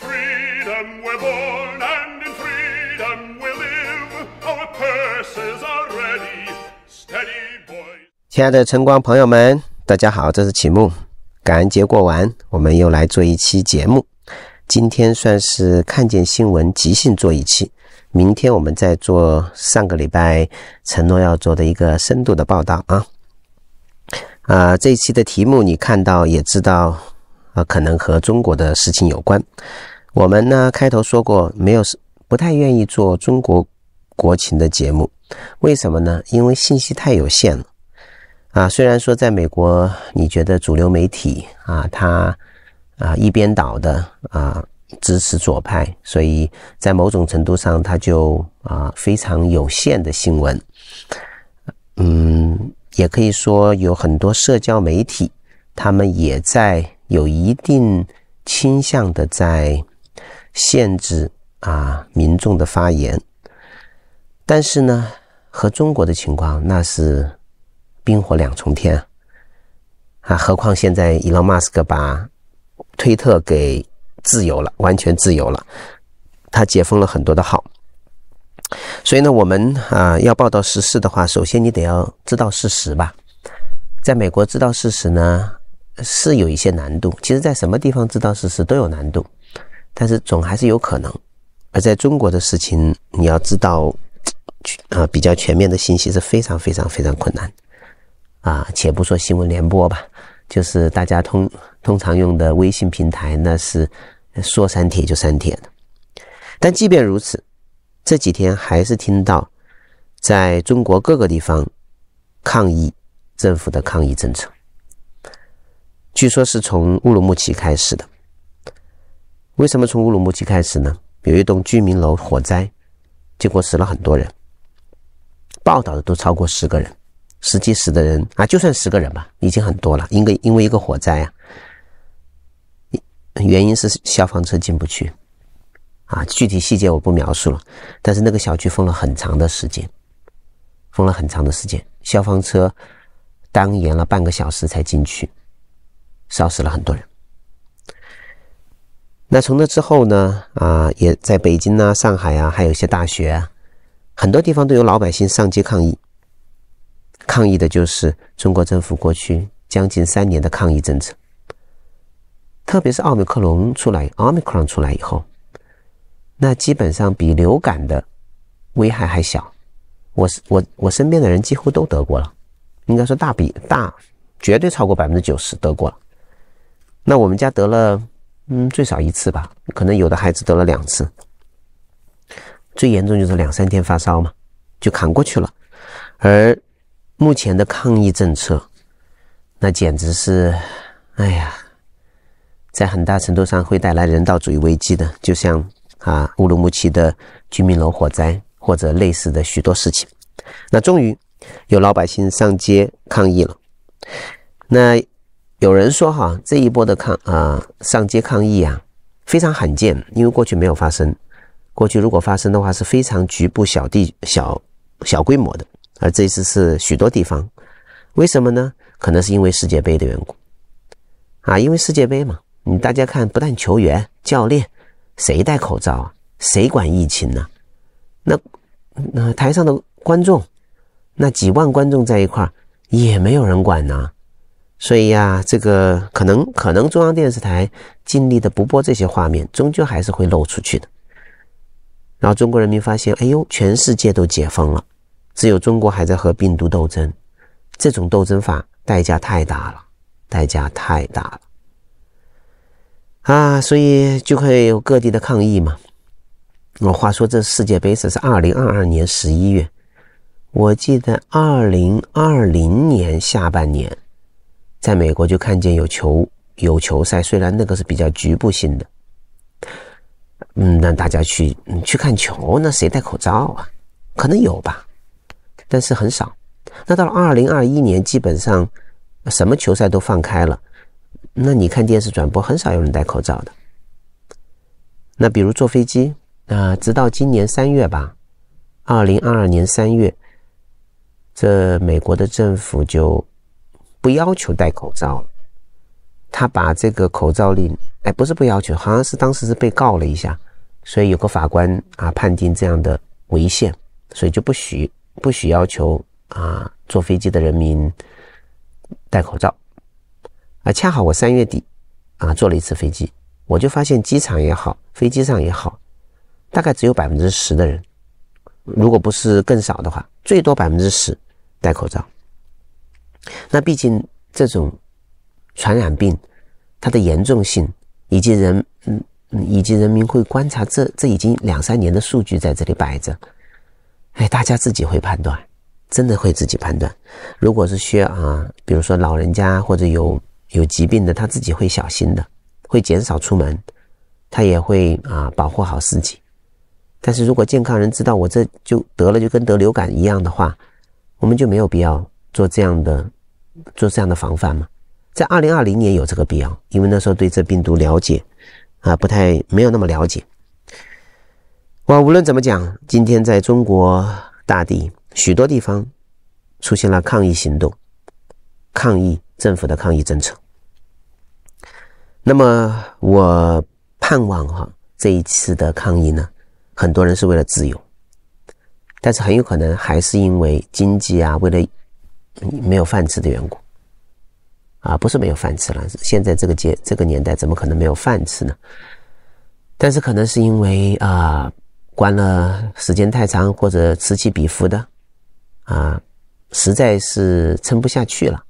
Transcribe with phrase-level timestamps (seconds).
[0.00, 4.26] freedom we're born, and in freedom we'll live.
[4.42, 6.52] Our purses are ready,
[6.88, 8.08] steady boys.
[8.28, 10.90] 亲爱的晨光朋友们，大家好，这是启幕。
[11.42, 14.06] 感恩节过完，我们又来做一期节目。
[14.66, 17.70] 今天算是看见新闻即兴做一期，
[18.12, 20.48] 明天我们再做上个礼拜
[20.84, 23.06] 承诺要做的一个深度的报道啊。
[24.42, 26.98] 啊、呃，这一期的题目你看到也知道，
[27.54, 29.42] 啊，可能和中国的事情有关。
[30.12, 31.82] 我们呢开头说过，没有
[32.28, 33.66] 不太愿意做中国
[34.14, 35.10] 国情的节目，
[35.60, 36.22] 为什么呢？
[36.30, 37.64] 因为信息太有限了。
[38.50, 42.36] 啊，虽然说在美国，你觉得主流媒体啊，它
[42.98, 44.62] 啊一边倒的啊
[45.00, 50.60] 支持左派，所以在某种程度上，它就啊非常有限的新闻，
[51.96, 52.72] 嗯。
[52.96, 55.28] 也可以说有很多社交媒体，
[55.74, 58.06] 他们也在有一定
[58.44, 59.82] 倾向的在
[60.52, 63.20] 限制啊民众的发言，
[64.46, 65.10] 但是呢，
[65.50, 67.30] 和中国的情况那是
[68.02, 69.02] 冰火两重天
[70.20, 70.36] 啊！
[70.36, 72.28] 何况现在伊隆马斯克把
[72.96, 73.84] 推特给
[74.22, 75.66] 自由了，完全自由了，
[76.50, 77.64] 他解封了很多的号。
[79.04, 83.14] 所以呢，我们啊要报道时事的话，首先你得要知道事实吧。
[84.02, 85.50] 在美国知道事实呢
[86.02, 89.24] 是有一些难度，其实在什么地方知道事实都有难度，
[89.92, 91.12] 但是总还是有可能。
[91.72, 93.94] 而在中国的事情，你要知道
[94.88, 97.52] 啊比较全面的信息是非常非常非常困难
[98.40, 98.68] 啊。
[98.74, 100.02] 且不说新闻联播吧，
[100.48, 101.50] 就是大家通
[101.82, 103.88] 通常用的微信平台，那是
[104.42, 105.62] 说删帖就删帖的。
[106.58, 107.42] 但即便如此。
[108.06, 109.50] 这几天还是听到，
[110.20, 111.66] 在中国各个地方
[112.42, 112.92] 抗议
[113.34, 114.46] 政府的抗议政策。
[116.14, 118.08] 据说是从乌鲁木齐开始的。
[119.56, 120.96] 为什么从乌鲁木齐开始呢？
[121.24, 122.70] 有一栋居民楼火灾，
[123.38, 124.30] 结果死了很多人，
[125.64, 126.96] 报道的都超过十个人，
[127.40, 130.06] 实际死的人啊，就算十个人吧，已经很多了。
[130.10, 131.32] 因为因为一个火灾啊，
[133.40, 135.12] 原因是消防车进不去。
[136.04, 137.60] 啊，具体细节我不描述了，
[138.02, 139.88] 但是那个小区封了很长的时间，
[140.92, 142.72] 封了很长的时间，消防车
[143.50, 145.28] 当延了半个小时才进去，
[146.34, 147.04] 烧死了很多人。
[149.28, 150.42] 那从那之后呢？
[150.54, 153.48] 啊，也在北京啊、上海啊，还有一些大学啊，
[154.14, 155.96] 很多地方都有老百姓上街抗议，
[157.24, 161.14] 抗议的就是中国政府过去将近三年的抗疫政策，
[162.66, 165.24] 特别是奥密克戎出来，奥密克戎出来以后。
[166.36, 168.04] 那基本上比流感的
[168.72, 169.52] 危害还小，
[170.14, 172.32] 我我我身边的人几乎都得过了，
[172.86, 173.94] 应该说大比大，
[174.40, 175.96] 绝对超过百分之九十得过了。
[177.04, 178.02] 那我们家得了，
[178.48, 181.08] 嗯，最少一次吧，可能有的孩子得了两次，
[182.74, 184.32] 最严重就是两三天发烧嘛，
[184.80, 185.48] 就扛过去了。
[186.18, 186.58] 而
[187.16, 188.60] 目前的抗疫政策，
[189.58, 190.52] 那简直是，
[191.16, 191.54] 哎呀，
[192.72, 195.64] 在很大程度上会带来人道主义危机的，就像。
[196.00, 197.16] 啊，乌鲁木齐的
[197.48, 200.06] 居民楼火灾或者类似的许多事情，
[200.70, 201.16] 那终于
[201.68, 203.56] 有老百姓上街抗议了。
[204.68, 205.02] 那
[205.64, 208.78] 有人说哈，这一波的抗啊上街抗议啊
[209.24, 211.16] 非常罕见，因为过去没有发生。
[211.72, 214.60] 过去如果发生的话是非常局部小地小
[215.06, 215.64] 小规模的，
[216.00, 217.48] 而这一次是许多地方。
[218.12, 218.74] 为什么呢？
[218.98, 220.36] 可能是因为世界杯的缘故
[221.40, 224.66] 啊，因为世界杯嘛，你大家看，不但球员、教练。
[225.16, 226.12] 谁戴口罩啊？
[226.40, 227.46] 谁管疫情呢？
[228.22, 228.38] 那
[229.14, 230.44] 那台上的观众，
[231.14, 232.52] 那几万观众在一块儿
[232.90, 234.10] 也没有人管呢。
[234.78, 237.70] 所以呀，这个可能可能中央电视台
[238.04, 240.88] 尽力的不播这些画面，终究还是会漏出去的。
[242.18, 244.84] 然后中国人民发现，哎呦，全世界都解封了，
[245.34, 247.12] 只有中国还在和病毒斗争。
[247.76, 249.82] 这种斗争法代价太大了，
[250.28, 251.40] 代价太大了。
[253.22, 255.76] 啊，所以就会有各地的抗议嘛。
[256.80, 259.68] 我话说，这世界杯是是二零二二年十一月，
[260.52, 263.96] 我记得二零二零年下半年，
[264.84, 268.86] 在美国就看见有球有球赛，虽然那个是比较局部性的，
[270.56, 273.66] 嗯，让大家去去看球，那谁戴口罩啊？
[274.14, 274.86] 可能有吧，
[275.68, 276.30] 但是很少。
[276.86, 278.68] 那到了二零二一年，基本上
[279.28, 280.60] 什么球赛都放开了。
[281.32, 283.52] 那你看电视转播，很少有人戴口罩的。
[285.16, 286.14] 那比如坐飞机，
[286.48, 288.14] 啊、直到今年三月吧，
[288.82, 290.14] 二零二二年三月，
[291.34, 293.26] 这美国的政府就
[294.04, 295.26] 不要求戴口罩了。
[296.30, 300.38] 他把这个口罩令，哎，不是不要求，好像是当时是被告了一下，
[300.84, 303.74] 所以有个法官啊判定这样的违宪，
[304.12, 304.90] 所以就不许
[305.22, 305.98] 不许要求
[306.28, 307.90] 啊坐飞机的人民
[309.08, 309.54] 戴口罩。
[310.64, 311.64] 啊，恰好我三月底
[312.18, 313.10] 啊坐了一次飞机，
[313.46, 315.78] 我就发现机场也好，飞机上也好，
[316.50, 317.82] 大概只有百分之十的人，
[318.64, 321.16] 如果不是更少的话，最多百分之十
[321.62, 322.04] 戴口罩。
[323.50, 324.72] 那毕竟这种。
[325.56, 326.18] 传染病，
[326.80, 327.64] 它的严重性
[328.08, 329.00] 以及人嗯
[329.48, 333.16] 以及人民会观察，这这已经两三年的数据在这里摆着，
[334.14, 335.38] 哎，大家自己会判断，
[335.90, 336.92] 真的会自己判断。
[337.38, 342.26] 如果是需要啊，比如说老人家或者有有疾病的，他自己会小心的，
[342.66, 343.56] 会减少出门，
[344.30, 346.18] 他也会啊保护好自己。
[347.00, 350.58] 但是如果健康人知道我这就得了，就跟得流感一样的话，
[351.18, 353.08] 我们就没有必要做这样的
[353.74, 354.66] 做这样的防范嘛。
[355.12, 358.22] 在二零二零年有这个必要，因为那时候对这病毒了解
[358.80, 360.24] 啊不太没有那么了解。
[361.84, 364.08] 我无论怎么讲，今天在中国
[364.46, 365.86] 大地许多地方
[366.60, 367.72] 出现了抗议行动，
[368.72, 370.34] 抗议政府的抗议政策。
[372.22, 373.62] 那么我
[374.00, 376.28] 盼望哈这一次的抗议呢，
[376.74, 377.80] 很多人是为了自由，
[379.00, 381.64] 但是很有可能还是因为经济啊，为了
[382.40, 383.58] 没有饭吃的缘故。
[384.80, 385.82] 啊，不是没有饭吃了。
[385.88, 388.54] 现在这个节这个年代，怎么可能没有饭吃呢？
[389.78, 391.50] 但是可能是因为啊，
[391.94, 394.86] 关了时间太长，或者此起彼伏的，
[395.62, 395.98] 啊，
[396.52, 398.44] 实在是撑不下去了。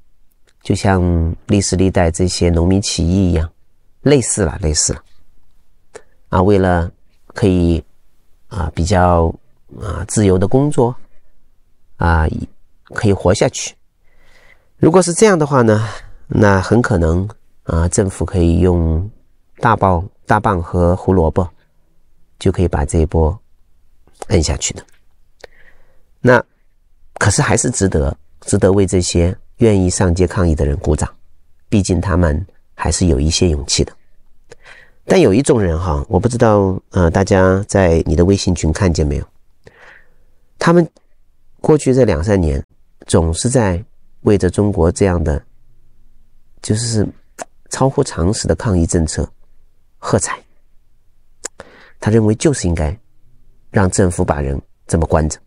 [0.63, 1.01] 就像
[1.47, 3.49] 历史历代这些农民起义一样，
[4.03, 5.03] 类似了，类似了。
[6.31, 6.91] 啊，为了
[7.29, 7.81] 可以
[8.49, 9.33] 啊比较
[9.81, 10.95] 啊自由的工作，
[11.97, 12.27] 啊
[12.91, 13.75] 可以活下去。
[14.77, 15.89] 如果是这样的话呢？
[16.27, 17.29] 那很可能
[17.65, 19.09] 啊，政府可以用
[19.59, 21.47] 大棒、大棒和胡萝卜，
[22.39, 23.39] 就可以把这一波
[24.29, 24.83] 摁下去的。
[26.21, 26.43] 那
[27.19, 31.09] 可是还是值得，值得为这些愿意上街抗议的人鼓掌，
[31.69, 32.45] 毕竟他们
[32.75, 33.93] 还是有一些勇气的。
[35.05, 39.29] 但有一种人哈，我不知道呃，大家在你的微信群看见没有？
[40.59, 40.89] 他们
[41.61, 42.65] 过去这两三年
[43.07, 43.83] 总是在
[44.23, 45.43] 为着中国这样的。
[46.63, 47.07] 就是
[47.69, 49.31] 超乎常识的抗议政策，
[49.99, 50.43] 喝彩。
[52.01, 52.99] 他认为就是应该
[53.71, 55.39] 让政府把人这么关着。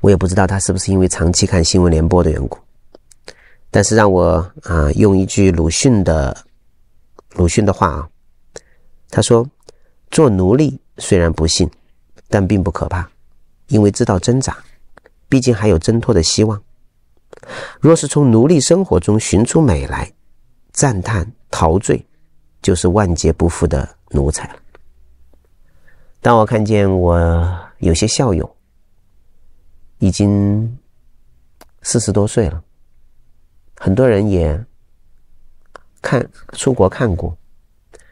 [0.00, 2.56] 我也不知道他是不是因为长期看新闻联播的缘故。
[3.68, 6.36] 但是让我啊用一句鲁迅的
[7.34, 8.08] 鲁迅的话啊，
[9.08, 9.44] 他说
[10.12, 11.68] ：“做奴隶虽然不幸，
[12.28, 13.10] 但并不可怕，
[13.66, 14.56] 因为知道挣扎，
[15.30, 16.62] 毕竟还有挣脱的希望。”
[17.80, 20.12] 若是从奴隶生活中寻出美来，
[20.72, 22.04] 赞叹陶醉，
[22.60, 24.56] 就是万劫不复的奴才了。
[26.20, 27.18] 当我看见我
[27.78, 28.56] 有些校友
[29.98, 30.78] 已经
[31.82, 32.62] 四十多岁了，
[33.76, 34.62] 很多人也
[36.02, 37.34] 看出国看过，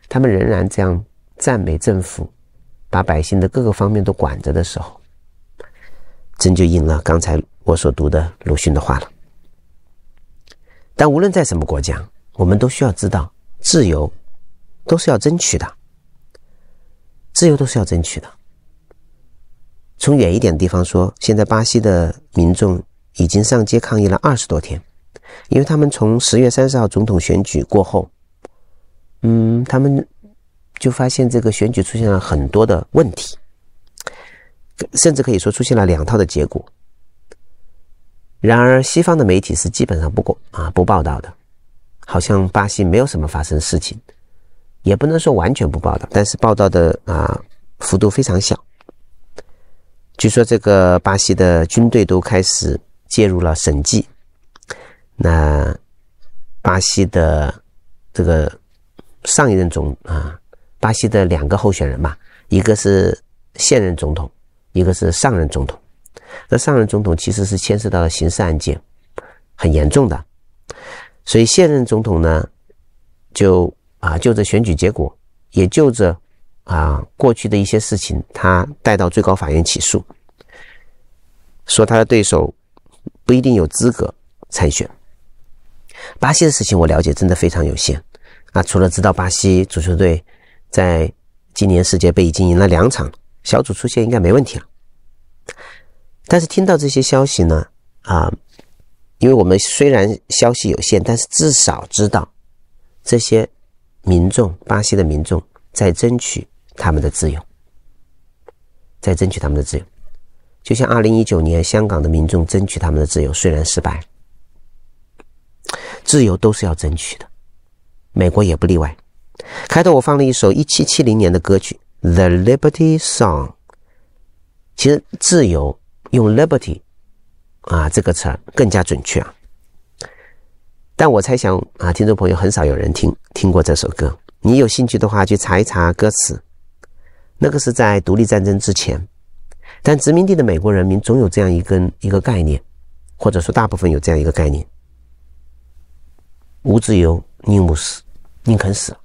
[0.09, 1.05] 他们仍然这样
[1.37, 2.33] 赞美政府，
[2.89, 4.99] 把百姓的各个方面都管着的时候，
[6.39, 9.11] 真就应了刚才我所读的鲁迅的话了。
[10.97, 12.03] 但无论在什么国家，
[12.35, 13.31] 我们都需要知道，
[13.61, 14.11] 自由
[14.85, 15.71] 都是要争取的。
[17.35, 18.29] 自由都是要争取的。
[19.97, 22.83] 从远一点的地方说，现在巴西的民众
[23.17, 24.81] 已经上街抗议了二十多天，
[25.49, 28.09] 因为他们从十月三十号总统选举过后，
[29.23, 30.07] 嗯，他们
[30.79, 33.37] 就发现这个选举出现了很多的问题，
[34.95, 36.65] 甚至可以说出现了两套的结果。
[38.41, 41.33] 然而，西方的媒体是基本上不过啊不报道的，
[42.07, 44.01] 好像巴西没有什么发生事情，
[44.83, 47.41] 也不能说完全不报道，但是报道的啊
[47.81, 48.57] 幅度非常小。
[50.17, 54.07] 据说这个巴西的军队都开始介入了审计，
[55.17, 55.77] 那
[56.63, 57.53] 巴西的
[58.13, 58.53] 这个
[59.25, 60.39] 上一任总啊，
[60.79, 62.17] 巴西的两个候选人吧，
[62.49, 63.17] 一个是
[63.57, 64.31] 现任总统，
[64.73, 65.79] 一个是上任总统。
[66.49, 68.79] 那上任总统其实是牵涉到了刑事案件，
[69.55, 70.25] 很严重的，
[71.25, 72.47] 所以现任总统呢，
[73.33, 75.17] 就啊就着选举结果，
[75.53, 76.15] 也就着
[76.65, 80.05] 啊过去的一些事情，他带到最高法院起诉，
[81.67, 82.53] 说他的对手
[83.25, 84.15] 不一定有资格
[84.51, 84.89] 参选。
[86.19, 88.01] 巴西的事情我了解真的非常有限，
[88.53, 90.23] 啊，除了知道巴西足球队
[90.69, 91.11] 在
[91.55, 93.11] 今年世界杯已经赢了两场，
[93.43, 94.67] 小组出线应该没问题了。
[96.27, 97.67] 但是听到这些消息呢，
[98.03, 98.31] 啊，
[99.19, 102.31] 因为我们虽然消息有限，但是至少知道
[103.03, 103.49] 这些
[104.03, 105.43] 民众，巴西的民众
[105.73, 107.41] 在争取他们的自由，
[109.01, 109.85] 在争取他们的自由。
[110.63, 114.03] 就像二零一九年香港的民众争取他们的自由，虽然失败，
[116.05, 117.27] 自由都是要争取的，
[118.13, 118.95] 美国也不例外。
[119.67, 123.49] 开头我放了一首一七七零年的歌曲《The Liberty Song》，
[124.77, 125.77] 其实自由
[126.11, 126.81] 用 “liberty”
[127.63, 129.35] 啊这个词更加准确啊。
[130.95, 134.17] 但我猜想啊，听众朋友很少有人听听过这首歌。
[134.41, 136.41] 你有兴趣的话，去查一查歌词。
[137.37, 139.07] 那个是在独立战争之前，
[139.83, 142.61] 但殖民地的美国人民总有这样一根一个概念，
[143.17, 144.65] 或者说大部分有这样一个概念：
[146.63, 148.03] 无自由宁无死，
[148.45, 148.97] 宁肯死。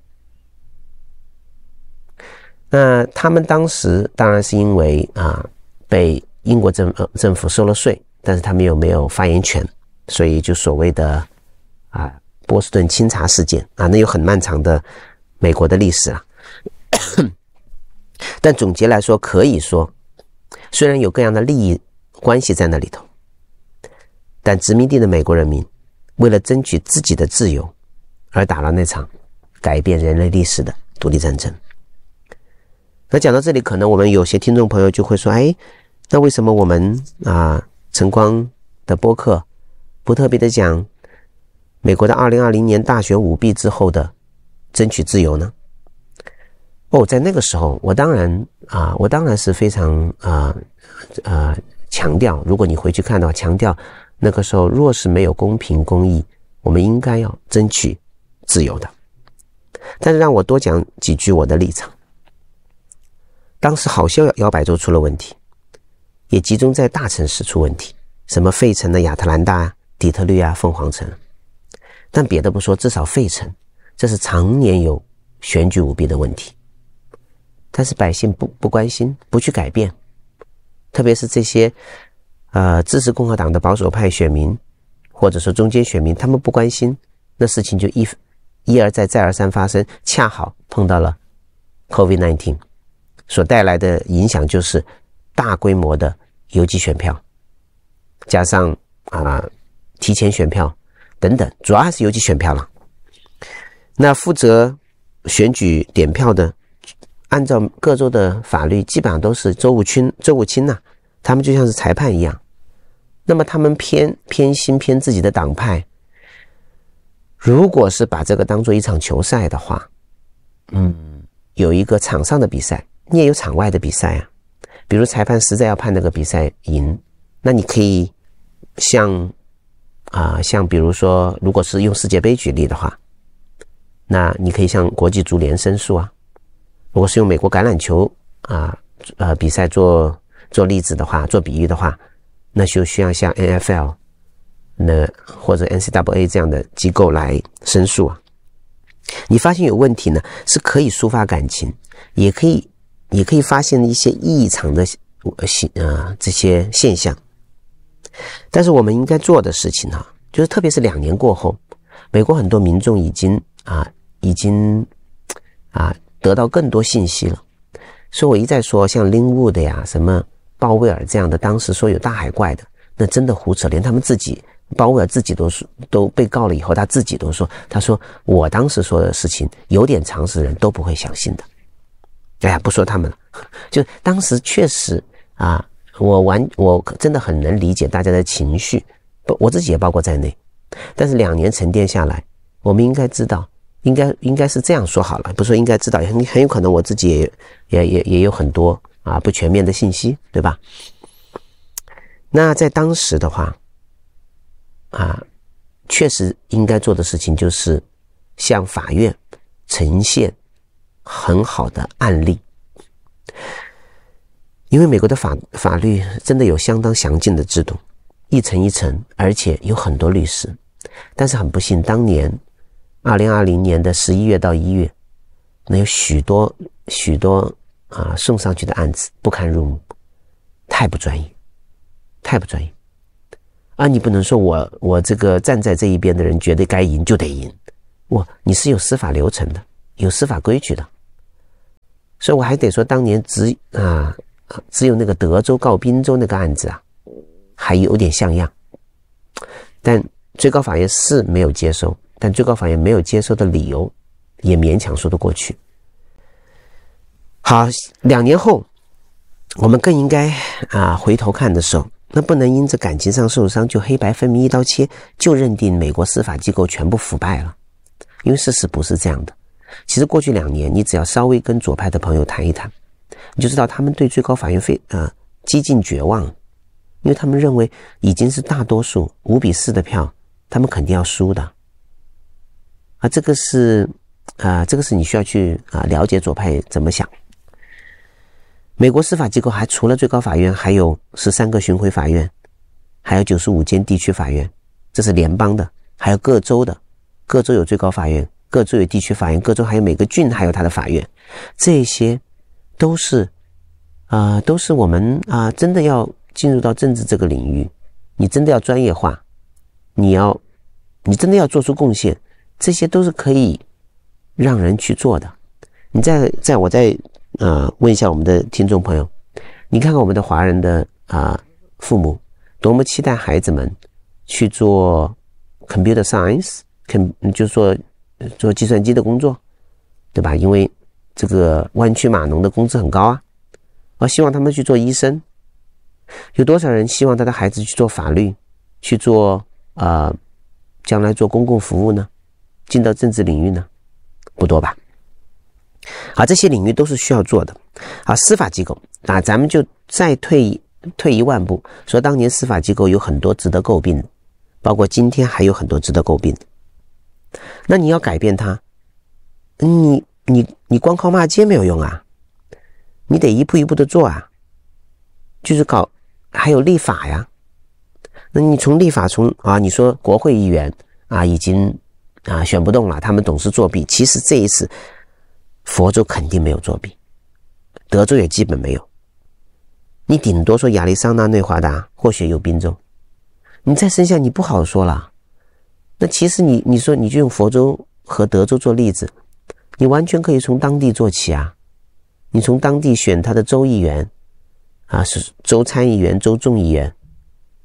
[2.75, 5.47] 那他们当时当然是因为啊
[5.87, 9.63] 被英国政政府收了税，但是他们又没有发言权，
[10.07, 11.23] 所以就所谓的
[11.91, 12.11] 啊
[12.47, 14.83] 波士顿清查事件啊，那有很漫长的
[15.37, 16.25] 美国的历史啊。
[18.41, 19.87] 但总结来说，可以说，
[20.71, 21.79] 虽然有各样的利益
[22.13, 23.05] 关系在那里头，
[24.41, 25.63] 但殖民地的美国人民
[26.15, 27.71] 为了争取自己的自由
[28.31, 29.07] 而打了那场
[29.61, 31.53] 改变人类历史的独立战争。
[33.13, 35.55] 那讲到这里，可能我们有些听众朋友就会说：“哎，
[36.09, 38.49] 那为什么我们啊晨光
[38.87, 39.43] 的播客
[40.03, 40.83] 不特别的讲
[41.81, 44.09] 美国的二零二零年大选舞弊之后的
[44.71, 45.53] 争取自由呢？”
[46.89, 50.55] 哦，在那个时候，我当然啊，我当然是非常啊
[51.21, 51.55] 啊
[51.91, 53.77] 强调，如果你回去看到强调
[54.17, 56.25] 那个时候，若是没有公平公义，
[56.61, 57.95] 我们应该要争取
[58.47, 58.89] 自由的。
[59.99, 61.87] 但是让我多讲几句我的立场。
[63.63, 65.33] 当时好像摇摆州出了问题，
[66.27, 67.95] 也集中在大城市出问题，
[68.27, 71.09] 什么费城的亚特兰大、底特律啊、凤凰城。
[72.11, 73.49] 但别的不说，至少费城
[73.95, 75.01] 这是常年有
[75.39, 76.51] 选举舞弊的问题，
[77.71, 79.89] 但是百姓不不关心，不去改变，
[80.91, 81.71] 特别是这些
[82.51, 84.59] 呃支持共和党的保守派选民，
[85.09, 86.97] 或者说中间选民，他们不关心，
[87.37, 88.05] 那事情就一
[88.65, 91.15] 一而再再而三发生，恰好碰到了
[91.87, 92.57] COVID-19。
[93.27, 94.83] 所带来的影响就是
[95.33, 96.15] 大规模的
[96.49, 97.19] 邮寄选票，
[98.27, 98.75] 加上
[99.05, 99.43] 啊、
[99.99, 100.75] 提前选票
[101.19, 102.67] 等等，主要还是邮寄选票了。
[103.95, 104.75] 那负责
[105.25, 106.53] 选举点票的，
[107.29, 110.77] 按照各州的法律，基本上都是州务卿、州务卿呐，
[111.21, 112.39] 他们就像是裁判一样。
[113.25, 115.83] 那么他们偏偏心偏自己的党派，
[117.37, 119.87] 如果是把这个当做一场球赛的话，
[120.71, 122.85] 嗯，有一个场上的比赛。
[123.07, 124.29] 你也有场外的比赛啊，
[124.87, 126.97] 比如裁判实在要判那个比赛赢，
[127.41, 128.11] 那你可以
[128.77, 129.31] 像
[130.05, 132.95] 啊、像比如说，如果是用世界杯举例的话，
[134.05, 136.11] 那你可以向国际足联申诉啊。
[136.91, 138.09] 如果是用美国橄榄球
[138.43, 138.77] 啊
[139.17, 140.15] 呃比赛做
[140.51, 141.97] 做例子的话，做比喻的话，
[142.51, 143.95] 那就需要向 NFL
[144.75, 148.19] 那或者 NCAA 这样的机构来申诉啊。
[149.27, 151.73] 你发现有问题呢，是可以抒发感情，
[152.13, 152.69] 也可以。
[153.13, 154.83] 也可以发现一些异常的
[155.45, 157.15] 现啊这些现象，
[158.49, 161.55] 但是我们应该做的事情呢，就是特别是两年过后，
[162.11, 163.87] 美国很多民众已经啊
[164.21, 164.85] 已经
[165.69, 167.39] 啊得到更多信息了，
[168.09, 170.23] 所以我一再说，像林伍的呀、什么
[170.57, 172.63] 鲍威尔这样的，当时说有大海怪的，
[172.97, 174.41] 那真的胡扯，连他们自己
[174.75, 181.43] 鲍威尔自己都说都被告了以后，他自己都说，他说我当时说的事情，有点常识人都不会相信的。
[182.43, 183.17] 哎呀，不说他们了，
[183.71, 185.03] 就当时确实
[185.35, 185.65] 啊，
[185.97, 188.83] 我完我真的很能理解大家的情绪，
[189.25, 190.35] 不，我自己也包括在内。
[190.95, 192.23] 但是两年沉淀下来，
[192.61, 193.47] 我们应该知道，
[193.83, 197.31] 应该应该是这样说好了，不说应该知道，很很有可能我自己也
[197.69, 200.59] 也也也有很多啊不全面的信息，对吧？
[202.29, 203.55] 那在当时的话，
[204.89, 205.23] 啊，
[205.87, 207.81] 确实应该做的事情就是
[208.37, 209.15] 向法院
[209.67, 210.33] 呈现。
[211.03, 212.39] 很好的案例，
[214.69, 217.75] 因为美国的法法律真的有相当详尽的制度，
[218.29, 220.53] 一层一层，而且有很多律师。
[221.15, 222.31] 但是很不幸，当年
[223.01, 224.89] 二零二零年的十一月到一月，
[225.67, 226.53] 那有许多
[226.87, 227.53] 许多
[227.89, 229.79] 啊送上去的案子不堪入目，
[230.67, 231.35] 太不专业，
[232.21, 232.73] 太不专业。
[233.75, 237.51] 啊，你不能说我我这个站在这一边的人觉得该赢就得赢，
[238.07, 239.63] 我你是有司法流程的，
[239.95, 240.87] 有司法规矩的。
[242.23, 244.15] 所以我还得说，当年只啊，
[244.71, 246.81] 只有那个德州告宾州那个案子啊，
[247.53, 248.49] 还有点像样。
[249.81, 250.01] 但
[250.37, 253.91] 最高法院是没有接收但最高法院没有接收的理由，
[254.39, 255.53] 也勉强说得过去。
[257.41, 257.67] 好，
[257.99, 258.65] 两年后，
[259.57, 260.33] 我们更应该
[260.69, 264.87] 啊回头看的时候，那不能因着感情上受伤就黑白分明一刀切，
[265.17, 267.53] 就认定美国司法机构全部腐败了，
[268.23, 269.35] 因为事实不是这样的。
[269.85, 272.71] 其实过去两年，你只要稍微跟左派的朋友谈一谈，
[273.35, 275.11] 你就知道他们对最高法院非啊
[275.45, 276.23] 几近绝望，
[277.01, 277.69] 因为他们认为
[278.01, 280.11] 已经是大多数五比四的票，
[280.49, 281.51] 他们肯定要输的。
[282.97, 283.87] 啊，这个是
[284.37, 287.07] 啊，这个是你需要去啊了解左派怎么想。
[288.75, 292.29] 美国司法机构还除了最高法院，还有十三个巡回法院，
[293.01, 294.49] 还有九十五间地区法院，
[294.91, 296.75] 这是联邦的，还有各州的，
[297.27, 301.03] 各州有最高法院，各州有地区法院，各州还有每个郡还有他的法院，
[301.57, 302.19] 这些
[302.77, 303.27] 都是
[304.05, 307.67] 啊、都是我们啊、真的要进入到政治这个领域，
[308.15, 309.19] 你真的要专业化，
[309.95, 310.39] 你要，
[311.03, 312.15] 你真的要做出贡献，
[312.59, 313.59] 这些都是可以
[314.35, 315.27] 让人去做的。
[315.89, 316.95] 你再再我再。
[317.39, 319.09] 啊、问一下我们的听众朋友，
[319.67, 321.43] 你看看我们的华人的啊、
[321.79, 322.15] 父母，
[322.61, 323.75] 多么期待孩子们
[324.27, 325.11] 去做
[325.65, 327.75] computer science，肯就是说
[328.37, 329.37] 做计算机的工作，
[330.13, 330.35] 对吧？
[330.35, 330.69] 因为
[331.15, 333.21] 这个弯曲码农的工资很高啊，
[333.97, 335.21] 我希望他们去做医生。
[336.35, 338.33] 有多少人希望他的孩子去做法律，
[338.81, 339.35] 去做
[339.73, 340.15] 啊、呃，
[340.83, 342.07] 将来做公共服务呢？
[342.67, 343.65] 进到政治领域呢？
[344.35, 344.75] 不多吧？
[346.15, 347.55] 啊，这些领域都是需要做的。
[348.03, 350.61] 啊，司法机构啊，咱们就再退一
[350.97, 354.03] 退一万步，说当年司法机构有很多值得诟病，
[354.61, 356.41] 包括今天还有很多值得诟病的。
[357.67, 358.59] 那你要改变它，
[359.59, 362.03] 你你你光靠骂街没有用啊，
[363.07, 364.29] 你得一步一步的做啊，
[365.41, 365.89] 就是搞
[366.31, 367.27] 还有立法呀。
[368.31, 370.73] 那你从立法从啊，你说国会议员
[371.07, 371.77] 啊已经
[372.25, 374.69] 啊选不动了，他们总是作弊，其实这一次。
[375.65, 376.93] 佛州肯定没有作弊，
[377.87, 378.89] 德州也基本没有。
[380.05, 382.75] 你顶多说亚利桑那、内华达或许有宾州，
[383.63, 385.12] 你再剩下你不好说了。
[385.97, 389.09] 那其实你你说你就用佛州和德州做例子，
[389.77, 391.53] 你完全可以从当地做起啊。
[392.31, 394.09] 你从当地选他的州议员，
[394.87, 396.93] 啊是州参议员、州众议员，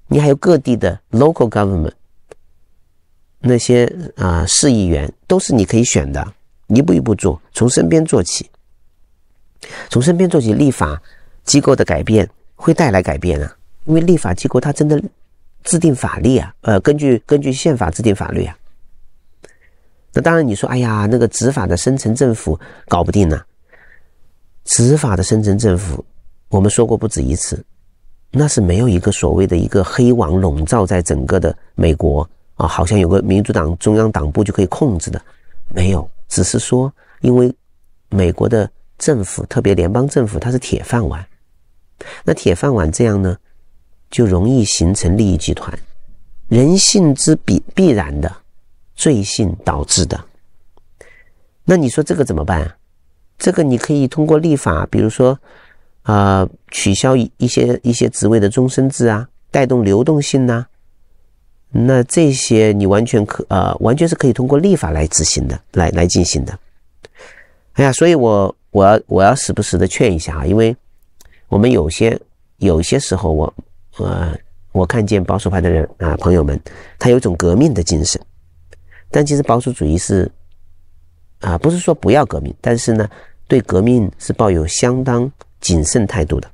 [0.07, 1.93] 你还有各地的 local government
[3.41, 6.35] 那些啊市议员都是你可以选的。
[6.69, 8.47] 一步一步做，从身边做起，
[9.89, 11.01] 从身边做起，立法
[11.45, 13.57] 机构的改变会带来改变啊！
[13.87, 15.03] 因为立法机构它真的
[15.65, 18.57] 制定法律啊，呃，根据根据宪法制定法律啊。
[20.13, 23.41] 那当然你说，哎呀，那个执法的深层政府搞不定呢、
[24.65, 26.05] 执法的深层政府，
[26.49, 27.63] 我们说过不止一次，
[28.31, 35.21] 那是没有一个所谓的一个黑网笼罩在整个的美国啊，好像有个民主党中央党部就可以控制的，
[35.69, 36.09] 没有。
[36.29, 37.55] 只是说，因为
[38.09, 38.69] 美国的
[38.99, 41.25] 政府，特别联邦政府，它是铁饭碗。
[42.25, 43.37] 那铁饭碗这样呢，
[44.11, 45.79] 就容易形成利益集团，
[46.49, 48.31] 人性之必必然的，
[48.95, 50.19] 罪性导致的。
[51.65, 52.77] 那你说这个怎么办啊？
[53.39, 55.39] 这个你可以通过立法，比如说，
[56.03, 60.67] 啊、呃，取消一些一些职位的终身制啊，带动流动性呐、
[61.71, 66.59] 那这些你完全可呃，完全是可以通过立法来执行的，来来进行的。
[67.75, 70.75] 哎呀，所以我我要我要时不时的劝一下啊，因为
[71.49, 72.19] 我们有些
[72.57, 73.55] 有些时候我
[73.99, 74.37] 呃
[74.73, 76.61] 我看见保守派的人啊朋友们，
[76.99, 78.21] 他有种革命的精神，
[79.11, 80.31] 但其实保守主义是
[81.41, 83.09] 啊不是说不要革命，但是呢
[83.47, 85.31] 对革命是抱有相当
[85.61, 86.51] 谨慎态度的，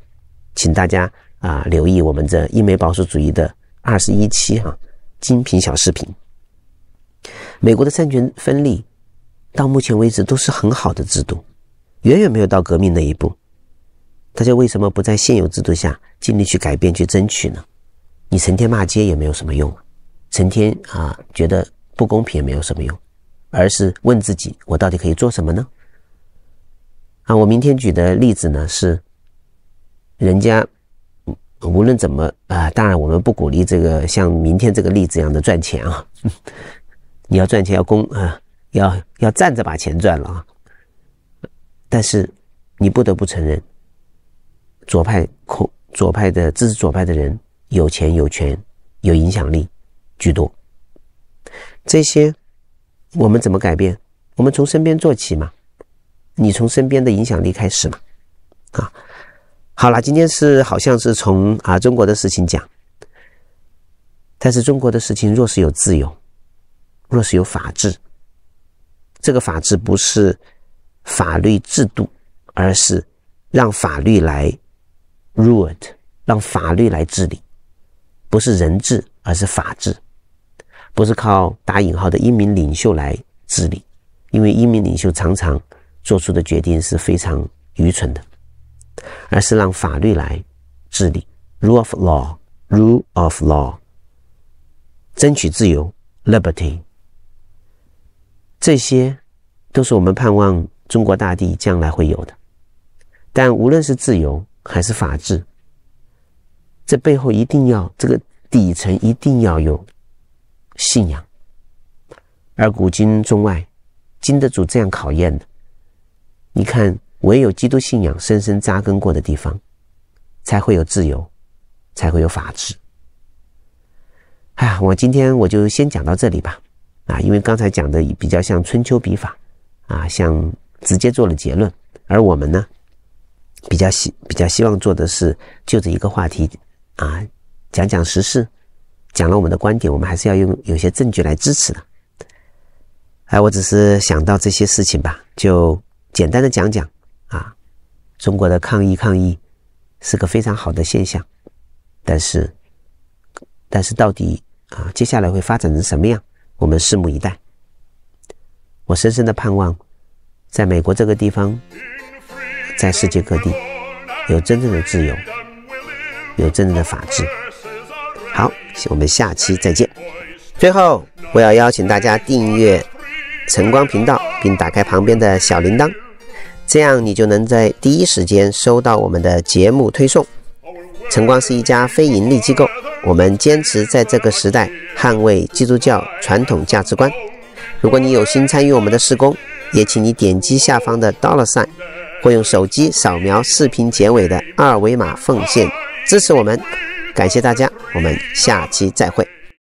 [0.54, 3.52] 请大家啊留意我们这英美保守主义的
[3.82, 4.76] 二十一期哈。
[5.20, 6.06] 精品小视频。
[7.58, 8.84] 美国的三权分立
[9.52, 11.42] 到目前为止都是很好的制度，
[12.02, 13.34] 远远没有到革命那一步。
[14.34, 17.64] 大家为什么不在现有制度下尽力去改变、去争取呢？
[18.28, 19.74] 你成天骂街也没有什么用，
[20.30, 21.66] 成天啊觉得
[21.96, 22.98] 不公平也没有什么用，
[23.50, 25.66] 而是问自己：我到底可以做什么呢？
[27.22, 29.00] 啊，我明天举的例子呢是
[30.18, 30.66] 人家。
[31.60, 36.06] 无论怎么啊，当然我们不鼓励这个像明天这个例子一样的赚钱啊。
[37.26, 38.38] 你要赚钱要公啊，
[38.72, 40.46] 要要站着把钱赚了啊。
[41.88, 42.28] 但是
[42.76, 43.62] 你不得不承认，
[44.86, 48.56] 左派控左派的支持左派的人有钱有权
[49.00, 49.68] 有影响力
[50.18, 50.52] 居多。
[51.84, 52.34] 这些
[53.14, 53.98] 我们怎么改变？
[54.36, 55.52] 我们从身边做起嘛。
[56.34, 57.98] 你从身边的影响力开始嘛。
[58.72, 58.92] 啊。
[59.74, 62.62] 好了，今天是好像是从啊中国的事情讲，
[64.38, 66.16] 但是中国的事情若是有自由，
[67.08, 67.94] 若是有法治，
[69.20, 70.36] 这个法治不是
[71.04, 72.08] 法律制度，
[72.54, 73.04] 而是
[73.50, 74.52] 让法律来
[75.34, 75.86] rule it，
[76.24, 77.40] 让法律来治理，
[78.28, 79.96] 不是人治，而是法治，
[80.92, 83.16] 不是靠打引号的英明领袖来
[83.46, 83.82] 治理，
[84.30, 85.60] 因为英明领袖常常
[86.02, 88.20] 做出的决定是非常愚蠢的，
[89.28, 90.42] 而是让法律来
[90.90, 91.26] 治理
[91.60, 93.76] ，rule of law，rule of law，
[95.14, 95.92] 争取自由
[96.24, 96.78] ，liberty，
[98.60, 99.16] 这些
[99.72, 102.34] 都是我们盼望中国大地将来会有的。
[103.32, 105.44] 但无论是自由还是法治，
[106.86, 108.18] 这背后一定要这个
[108.50, 109.84] 底层一定要有
[110.76, 111.24] 信仰，
[112.54, 113.64] 而古今中外
[114.20, 115.44] 经得住这样考验的，
[116.52, 119.58] 你看，唯有基督信仰深深扎根过的地方，
[120.42, 121.24] 才会有自由，
[121.94, 122.74] 才会有法治。
[124.54, 126.58] 哎呀，我今天我就先讲到这里吧。
[127.06, 129.36] 啊，因为刚才讲的比较像春秋笔法，
[129.88, 130.50] 啊，像
[130.80, 131.70] 直接做了结论，
[132.06, 132.66] 而我们呢，
[133.68, 136.48] 比较希比较希望做的是就这一个话题
[136.96, 137.24] 啊，
[137.72, 138.46] 讲讲实事，
[139.12, 141.82] 讲了我们的观点，我们还是要用有些证据来支持的。
[143.26, 145.80] 哎，我只是想到这些事情吧，就
[146.12, 146.88] 简单的讲讲
[147.26, 147.54] 啊，
[148.18, 149.38] 中国的抗疫抗疫
[150.00, 151.24] 是个非常好的现象，
[152.04, 152.54] 但是
[153.68, 156.22] 但是到底啊接下来会发展成什么样，
[156.56, 157.36] 我们拭目以待。
[158.84, 159.74] 我深深的盼望，
[160.50, 161.58] 在美国这个地方。
[162.84, 163.50] 在世界各地，
[164.28, 165.14] 有真正的自由，
[166.36, 167.26] 有真正的法治。
[168.30, 168.52] 好，
[168.90, 169.88] 我们下期再见。
[170.58, 172.84] 最后，我要邀请大家订阅
[173.48, 175.90] 晨光频道，并打开旁边的小铃铛，
[176.66, 180.26] 这样你就能在第一时间收到我们的节目推送。
[181.08, 182.68] 晨光是一家非盈利机构，
[183.02, 187.10] 我们坚持在这个时代捍卫基督教传统价值观。
[187.80, 189.34] 如果你有心参与我们的事工，
[189.72, 191.66] 也请你点击下方的 dollar sign。
[192.24, 195.70] 会用手机扫描视频结尾的二维码奉献
[196.06, 196.58] 支持我们，
[197.14, 199.28] 感谢大家，我们下期再会。